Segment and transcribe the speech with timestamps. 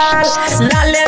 [0.00, 1.04] लाल लाले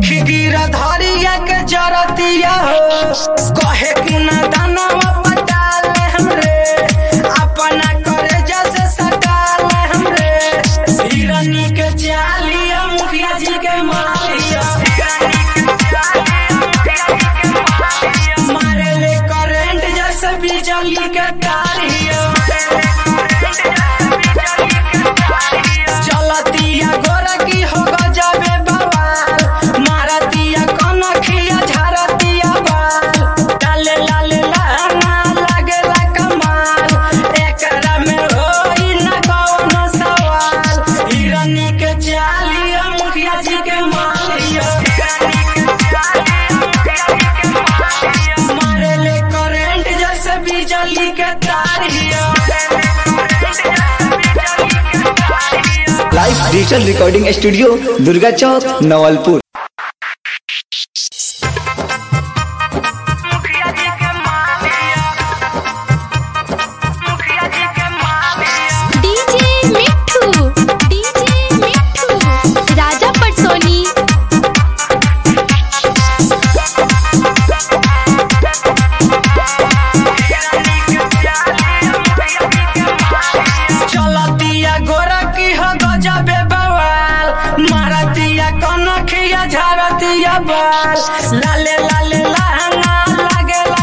[0.00, 1.14] देखी गिरधारी
[1.48, 3.12] के जरतिया हो
[3.60, 4.36] कहे कि ना
[56.20, 57.68] live digital recording studio
[58.06, 59.38] Durga चौक नवलपुर।
[89.20, 90.96] करिया झरतिया बाल।
[91.40, 93.82] लाले लाले लहंगा लागे ला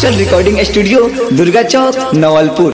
[0.00, 1.00] ऑफिशियल रिकॉर्डिंग स्टूडियो
[1.36, 2.72] दुर्गा चौक नवलपुर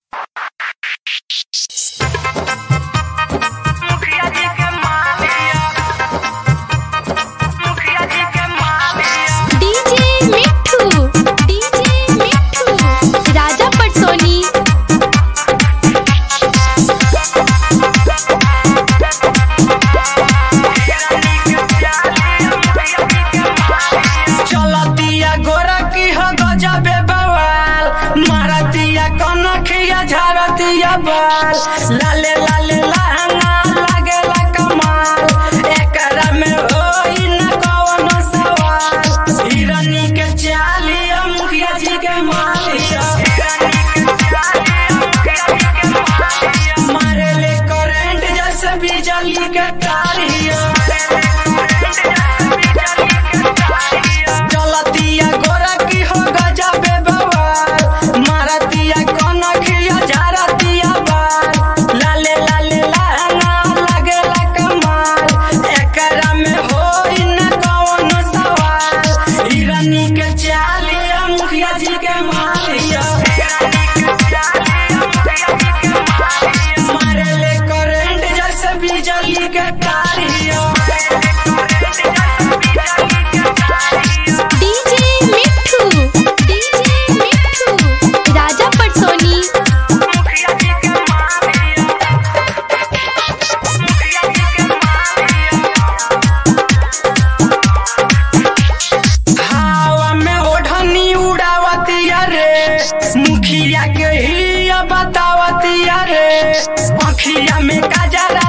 [106.09, 106.25] रे
[107.09, 108.49] अखिया में काजरा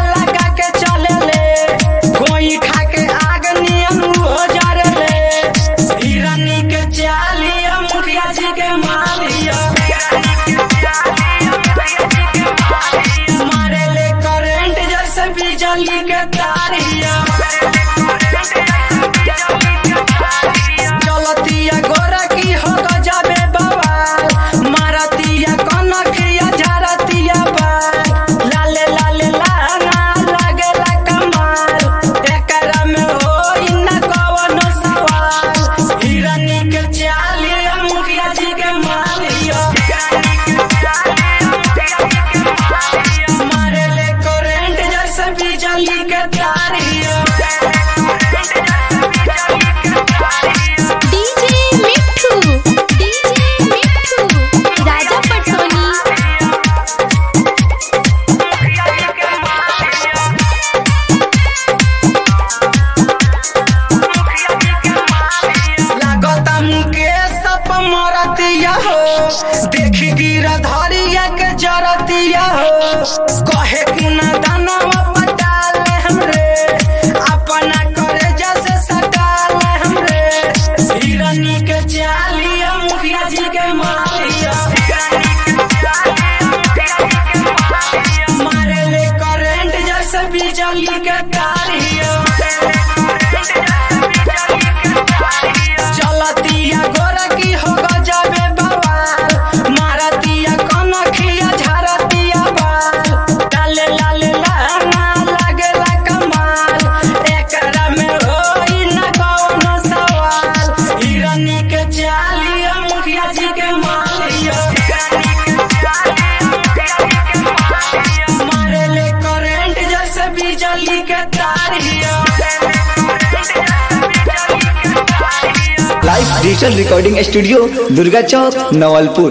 [126.47, 127.57] डिजिटल रिकॉर्डिंग स्टूडियो
[127.95, 129.25] दुर्गा चौक नवलपुर